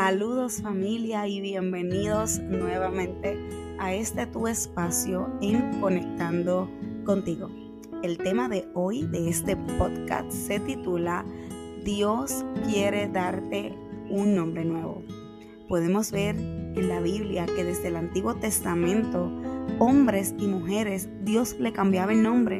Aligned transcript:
Saludos 0.00 0.62
familia 0.62 1.26
y 1.26 1.40
bienvenidos 1.40 2.38
nuevamente 2.38 3.36
a 3.80 3.92
este 3.92 4.28
tu 4.28 4.46
espacio 4.46 5.28
en 5.40 5.80
Conectando 5.80 6.70
contigo. 7.04 7.50
El 8.04 8.16
tema 8.16 8.48
de 8.48 8.68
hoy 8.74 9.08
de 9.08 9.28
este 9.28 9.56
podcast 9.56 10.30
se 10.30 10.60
titula 10.60 11.24
Dios 11.84 12.44
quiere 12.68 13.08
darte 13.08 13.74
un 14.08 14.36
nombre 14.36 14.64
nuevo. 14.64 15.02
Podemos 15.68 16.12
ver 16.12 16.36
en 16.36 16.88
la 16.88 17.00
Biblia 17.00 17.46
que 17.46 17.64
desde 17.64 17.88
el 17.88 17.96
Antiguo 17.96 18.36
Testamento 18.36 19.32
hombres 19.80 20.32
y 20.38 20.46
mujeres 20.46 21.08
Dios 21.24 21.56
le 21.58 21.72
cambiaba 21.72 22.12
el 22.12 22.22
nombre 22.22 22.58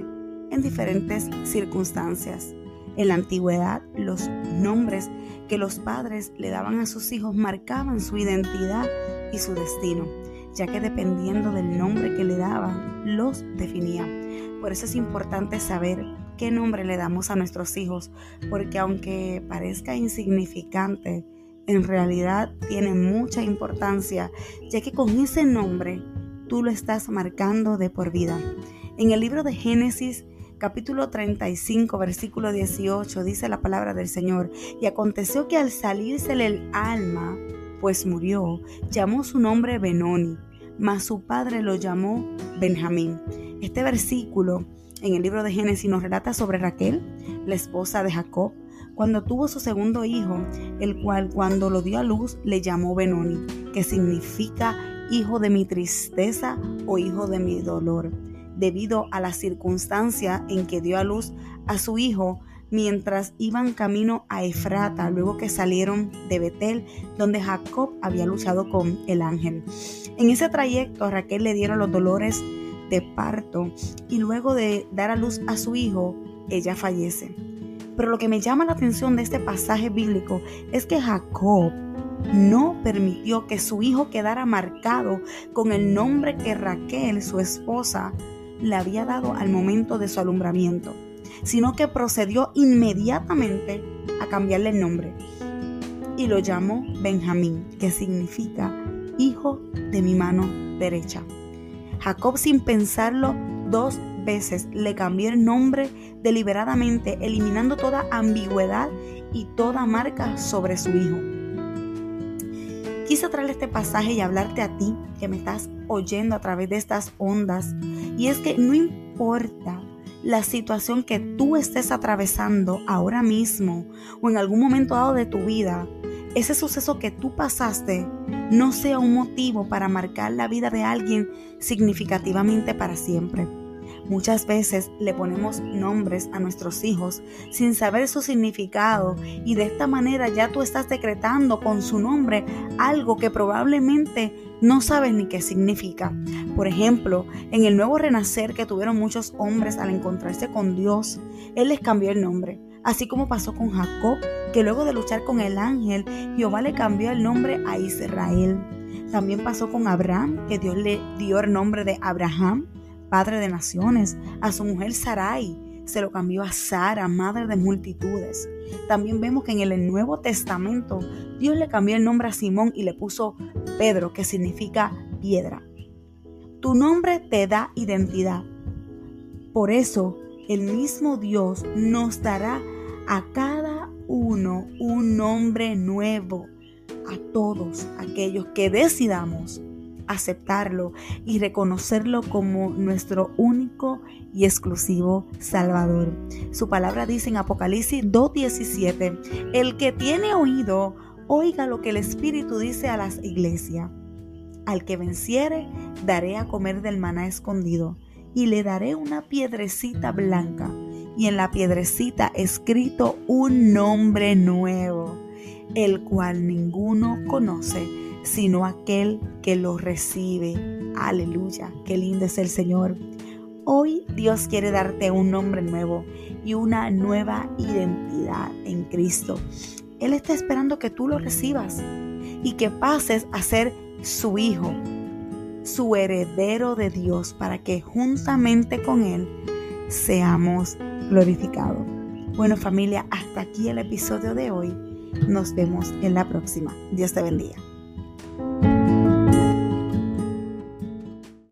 en 0.50 0.60
diferentes 0.60 1.30
circunstancias. 1.44 2.52
En 2.98 3.06
la 3.06 3.14
antigüedad, 3.14 3.80
los 3.94 4.28
nombres 4.28 5.08
que 5.46 5.56
los 5.56 5.78
padres 5.78 6.32
le 6.36 6.50
daban 6.50 6.80
a 6.80 6.86
sus 6.86 7.12
hijos 7.12 7.32
marcaban 7.32 8.00
su 8.00 8.16
identidad 8.16 8.88
y 9.32 9.38
su 9.38 9.54
destino, 9.54 10.04
ya 10.52 10.66
que 10.66 10.80
dependiendo 10.80 11.52
del 11.52 11.78
nombre 11.78 12.16
que 12.16 12.24
le 12.24 12.36
daban, 12.36 13.16
los 13.16 13.44
definía. 13.56 14.04
Por 14.60 14.72
eso 14.72 14.84
es 14.84 14.96
importante 14.96 15.60
saber 15.60 16.04
qué 16.36 16.50
nombre 16.50 16.84
le 16.84 16.96
damos 16.96 17.30
a 17.30 17.36
nuestros 17.36 17.76
hijos, 17.76 18.10
porque 18.50 18.80
aunque 18.80 19.44
parezca 19.48 19.94
insignificante, 19.94 21.24
en 21.68 21.84
realidad 21.84 22.52
tiene 22.66 22.94
mucha 22.94 23.42
importancia, 23.42 24.32
ya 24.70 24.80
que 24.80 24.90
con 24.90 25.10
ese 25.20 25.44
nombre 25.44 26.02
tú 26.48 26.64
lo 26.64 26.70
estás 26.72 27.08
marcando 27.08 27.78
de 27.78 27.90
por 27.90 28.10
vida. 28.10 28.40
En 28.96 29.12
el 29.12 29.20
libro 29.20 29.44
de 29.44 29.54
Génesis, 29.54 30.24
capítulo 30.58 31.08
35, 31.08 31.98
versículo 31.98 32.52
18, 32.52 33.22
dice 33.22 33.48
la 33.48 33.60
palabra 33.60 33.94
del 33.94 34.08
Señor, 34.08 34.50
y 34.80 34.86
aconteció 34.86 35.46
que 35.46 35.56
al 35.56 35.70
salirse 35.70 36.32
el 36.32 36.68
alma, 36.72 37.36
pues 37.80 38.04
murió, 38.06 38.60
llamó 38.90 39.22
su 39.22 39.38
nombre 39.38 39.78
Benoni, 39.78 40.36
mas 40.78 41.04
su 41.04 41.22
padre 41.22 41.62
lo 41.62 41.76
llamó 41.76 42.28
Benjamín. 42.60 43.20
Este 43.62 43.82
versículo 43.82 44.66
en 45.00 45.14
el 45.14 45.22
libro 45.22 45.44
de 45.44 45.52
Génesis 45.52 45.88
nos 45.88 46.02
relata 46.02 46.34
sobre 46.34 46.58
Raquel, 46.58 47.00
la 47.46 47.54
esposa 47.54 48.02
de 48.02 48.10
Jacob, 48.10 48.52
cuando 48.96 49.22
tuvo 49.22 49.46
su 49.46 49.60
segundo 49.60 50.04
hijo, 50.04 50.44
el 50.80 51.00
cual 51.00 51.30
cuando 51.32 51.70
lo 51.70 51.82
dio 51.82 51.98
a 51.98 52.02
luz 52.02 52.36
le 52.42 52.60
llamó 52.60 52.96
Benoni, 52.96 53.46
que 53.72 53.84
significa 53.84 54.76
hijo 55.12 55.38
de 55.38 55.50
mi 55.50 55.64
tristeza 55.64 56.58
o 56.86 56.98
hijo 56.98 57.28
de 57.28 57.38
mi 57.38 57.60
dolor 57.60 58.10
debido 58.58 59.06
a 59.10 59.20
la 59.20 59.32
circunstancia 59.32 60.44
en 60.48 60.66
que 60.66 60.80
dio 60.80 60.98
a 60.98 61.04
luz 61.04 61.32
a 61.66 61.78
su 61.78 61.98
hijo 61.98 62.40
mientras 62.70 63.32
iban 63.38 63.72
camino 63.72 64.26
a 64.28 64.44
Efrata, 64.44 65.10
luego 65.10 65.38
que 65.38 65.48
salieron 65.48 66.10
de 66.28 66.38
Betel, 66.38 66.84
donde 67.16 67.40
Jacob 67.40 67.94
había 68.02 68.26
luchado 68.26 68.68
con 68.68 68.98
el 69.06 69.22
ángel. 69.22 69.64
En 70.18 70.30
ese 70.30 70.48
trayecto 70.48 71.10
Raquel 71.10 71.44
le 71.44 71.54
dieron 71.54 71.78
los 71.78 71.90
dolores 71.90 72.42
de 72.90 73.02
parto 73.02 73.72
y 74.08 74.18
luego 74.18 74.54
de 74.54 74.86
dar 74.92 75.10
a 75.10 75.16
luz 75.16 75.40
a 75.46 75.56
su 75.56 75.76
hijo, 75.76 76.16
ella 76.50 76.74
fallece. 76.74 77.34
Pero 77.96 78.10
lo 78.10 78.18
que 78.18 78.28
me 78.28 78.40
llama 78.40 78.64
la 78.64 78.72
atención 78.72 79.16
de 79.16 79.22
este 79.22 79.40
pasaje 79.40 79.90
bíblico 79.90 80.40
es 80.72 80.86
que 80.86 81.00
Jacob 81.00 81.72
no 82.32 82.80
permitió 82.82 83.46
que 83.46 83.58
su 83.58 83.82
hijo 83.82 84.10
quedara 84.10 84.46
marcado 84.46 85.20
con 85.52 85.72
el 85.72 85.94
nombre 85.94 86.36
que 86.36 86.54
Raquel, 86.54 87.22
su 87.22 87.40
esposa, 87.40 88.12
le 88.60 88.74
había 88.74 89.04
dado 89.04 89.34
al 89.34 89.48
momento 89.48 89.98
de 89.98 90.08
su 90.08 90.20
alumbramiento, 90.20 90.94
sino 91.42 91.74
que 91.74 91.88
procedió 91.88 92.50
inmediatamente 92.54 93.82
a 94.20 94.26
cambiarle 94.26 94.70
el 94.70 94.80
nombre 94.80 95.14
y 96.18 96.26
lo 96.26 96.40
llamó 96.40 96.84
Benjamín, 97.00 97.64
que 97.78 97.90
significa 97.90 98.74
hijo 99.18 99.60
de 99.92 100.02
mi 100.02 100.14
mano 100.14 100.46
derecha. 100.78 101.22
Jacob 102.00 102.36
sin 102.36 102.60
pensarlo 102.60 103.34
dos 103.70 103.98
veces 104.24 104.68
le 104.72 104.94
cambió 104.94 105.30
el 105.30 105.44
nombre 105.44 105.88
deliberadamente, 106.22 107.18
eliminando 107.20 107.76
toda 107.76 108.04
ambigüedad 108.10 108.88
y 109.32 109.46
toda 109.56 109.86
marca 109.86 110.36
sobre 110.36 110.76
su 110.76 110.90
hijo. 110.90 111.37
Quise 113.08 113.30
traerle 113.30 113.52
este 113.52 113.68
pasaje 113.68 114.12
y 114.12 114.20
hablarte 114.20 114.60
a 114.60 114.76
ti 114.76 114.94
que 115.18 115.28
me 115.28 115.38
estás 115.38 115.70
oyendo 115.88 116.36
a 116.36 116.40
través 116.40 116.68
de 116.68 116.76
estas 116.76 117.14
ondas. 117.16 117.74
Y 118.18 118.26
es 118.26 118.36
que 118.38 118.58
no 118.58 118.74
importa 118.74 119.82
la 120.22 120.42
situación 120.42 121.02
que 121.02 121.18
tú 121.18 121.56
estés 121.56 121.90
atravesando 121.90 122.80
ahora 122.86 123.22
mismo 123.22 123.86
o 124.20 124.28
en 124.28 124.36
algún 124.36 124.60
momento 124.60 124.94
dado 124.94 125.14
de 125.14 125.24
tu 125.24 125.38
vida, 125.38 125.88
ese 126.34 126.54
suceso 126.54 126.98
que 126.98 127.10
tú 127.10 127.34
pasaste 127.34 128.06
no 128.50 128.72
sea 128.72 128.98
un 128.98 129.14
motivo 129.14 129.68
para 129.70 129.88
marcar 129.88 130.32
la 130.32 130.46
vida 130.46 130.68
de 130.68 130.82
alguien 130.84 131.30
significativamente 131.60 132.74
para 132.74 132.94
siempre. 132.94 133.48
Muchas 134.08 134.46
veces 134.46 134.90
le 134.98 135.12
ponemos 135.12 135.60
nombres 135.60 136.30
a 136.32 136.40
nuestros 136.40 136.82
hijos 136.82 137.22
sin 137.50 137.74
saber 137.74 138.08
su 138.08 138.22
significado 138.22 139.16
y 139.44 139.54
de 139.54 139.64
esta 139.64 139.86
manera 139.86 140.28
ya 140.28 140.48
tú 140.48 140.62
estás 140.62 140.88
decretando 140.88 141.60
con 141.60 141.82
su 141.82 141.98
nombre 141.98 142.44
algo 142.78 143.16
que 143.16 143.30
probablemente 143.30 144.34
no 144.62 144.80
sabes 144.80 145.12
ni 145.12 145.26
qué 145.26 145.42
significa. 145.42 146.12
Por 146.56 146.66
ejemplo, 146.66 147.26
en 147.50 147.66
el 147.66 147.76
nuevo 147.76 147.98
renacer 147.98 148.54
que 148.54 148.64
tuvieron 148.64 148.98
muchos 148.98 149.34
hombres 149.36 149.76
al 149.76 149.90
encontrarse 149.90 150.50
con 150.50 150.74
Dios, 150.74 151.20
Él 151.54 151.68
les 151.68 151.80
cambió 151.80 152.10
el 152.10 152.22
nombre. 152.22 152.58
Así 152.84 153.06
como 153.06 153.28
pasó 153.28 153.54
con 153.54 153.70
Jacob, 153.70 154.16
que 154.54 154.62
luego 154.62 154.86
de 154.86 154.94
luchar 154.94 155.22
con 155.24 155.40
el 155.40 155.58
ángel, 155.58 156.06
Jehová 156.36 156.62
le 156.62 156.72
cambió 156.72 157.10
el 157.10 157.22
nombre 157.22 157.62
a 157.66 157.78
Israel. 157.78 158.58
También 159.12 159.44
pasó 159.44 159.70
con 159.70 159.86
Abraham, 159.86 160.46
que 160.48 160.58
Dios 160.58 160.76
le 160.76 160.98
dio 161.18 161.40
el 161.40 161.52
nombre 161.52 161.84
de 161.84 161.98
Abraham 162.00 162.66
padre 163.08 163.38
de 163.38 163.48
naciones, 163.48 164.16
a 164.40 164.52
su 164.52 164.64
mujer 164.64 164.92
Sarai, 164.92 165.56
se 165.88 166.02
lo 166.02 166.12
cambió 166.12 166.42
a 166.42 166.52
Sara, 166.52 167.08
madre 167.08 167.46
de 167.46 167.56
multitudes. 167.56 168.48
También 168.88 169.20
vemos 169.20 169.44
que 169.44 169.52
en 169.52 169.60
el 169.60 169.86
Nuevo 169.86 170.20
Testamento 170.20 171.00
Dios 171.40 171.56
le 171.56 171.68
cambió 171.68 171.96
el 171.96 172.04
nombre 172.04 172.28
a 172.28 172.32
Simón 172.32 172.72
y 172.74 172.82
le 172.82 172.92
puso 172.92 173.36
Pedro, 173.78 174.12
que 174.12 174.24
significa 174.24 174.92
piedra. 175.20 175.62
Tu 176.60 176.74
nombre 176.74 177.20
te 177.20 177.46
da 177.46 177.72
identidad. 177.74 178.44
Por 179.54 179.70
eso 179.70 180.18
el 180.48 180.60
mismo 180.60 181.16
Dios 181.16 181.64
nos 181.74 182.22
dará 182.22 182.60
a 183.06 183.24
cada 183.32 183.90
uno 184.06 184.66
un 184.78 185.16
nombre 185.16 185.74
nuevo, 185.74 186.46
a 187.08 187.16
todos 187.32 187.86
aquellos 187.98 188.46
que 188.54 188.68
decidamos 188.68 189.62
aceptarlo 190.08 190.92
y 191.24 191.38
reconocerlo 191.38 192.22
como 192.22 192.70
nuestro 192.70 193.30
único 193.36 194.00
y 194.32 194.44
exclusivo 194.44 195.26
Salvador. 195.38 196.12
Su 196.52 196.68
palabra 196.68 197.06
dice 197.06 197.28
en 197.28 197.36
Apocalipsis 197.36 198.04
2.17, 198.04 199.50
el 199.52 199.76
que 199.76 199.92
tiene 199.92 200.34
oído, 200.34 200.96
oiga 201.28 201.66
lo 201.66 201.80
que 201.80 201.90
el 201.90 201.96
Espíritu 201.96 202.58
dice 202.58 202.88
a 202.88 202.96
las 202.96 203.22
iglesias. 203.22 203.90
Al 204.66 204.84
que 204.84 204.96
venciere, 204.96 205.68
daré 206.04 206.36
a 206.36 206.46
comer 206.46 206.82
del 206.82 206.98
maná 206.98 207.26
escondido 207.26 207.96
y 208.34 208.46
le 208.46 208.62
daré 208.62 208.94
una 208.94 209.22
piedrecita 209.22 210.12
blanca 210.12 210.70
y 211.16 211.26
en 211.26 211.36
la 211.36 211.50
piedrecita 211.50 212.30
escrito 212.34 213.18
un 213.26 213.72
nombre 213.72 214.36
nuevo, 214.36 215.18
el 215.74 216.02
cual 216.04 216.46
ninguno 216.46 217.18
conoce 217.26 218.07
sino 218.28 218.64
aquel 218.66 219.20
que 219.42 219.56
lo 219.56 219.78
recibe. 219.78 220.54
Aleluya, 220.96 221.72
qué 221.84 221.96
lindo 221.96 222.26
es 222.26 222.38
el 222.38 222.48
Señor. 222.48 222.96
Hoy 223.64 224.04
Dios 224.14 224.48
quiere 224.48 224.70
darte 224.70 225.10
un 225.10 225.30
nombre 225.30 225.62
nuevo 225.62 226.04
y 226.44 226.54
una 226.54 226.90
nueva 226.90 227.50
identidad 227.58 228.50
en 228.64 228.84
Cristo. 228.84 229.38
Él 230.00 230.12
está 230.12 230.34
esperando 230.34 230.78
que 230.78 230.90
tú 230.90 231.08
lo 231.08 231.18
recibas 231.18 231.82
y 232.42 232.52
que 232.52 232.70
pases 232.70 233.26
a 233.32 233.42
ser 233.42 233.72
su 234.02 234.38
hijo, 234.38 234.72
su 235.64 235.96
heredero 235.96 236.76
de 236.76 236.90
Dios, 236.90 237.34
para 237.34 237.58
que 237.58 237.80
juntamente 237.80 238.82
con 238.82 239.02
Él 239.02 239.26
seamos 239.88 240.76
glorificados. 241.10 241.86
Bueno 242.36 242.56
familia, 242.56 243.06
hasta 243.10 243.40
aquí 243.40 243.68
el 243.68 243.78
episodio 243.78 244.34
de 244.34 244.50
hoy. 244.50 244.72
Nos 245.26 245.54
vemos 245.54 245.92
en 246.02 246.14
la 246.14 246.28
próxima. 246.28 246.74
Dios 246.92 247.12
te 247.12 247.22
bendiga. 247.22 247.56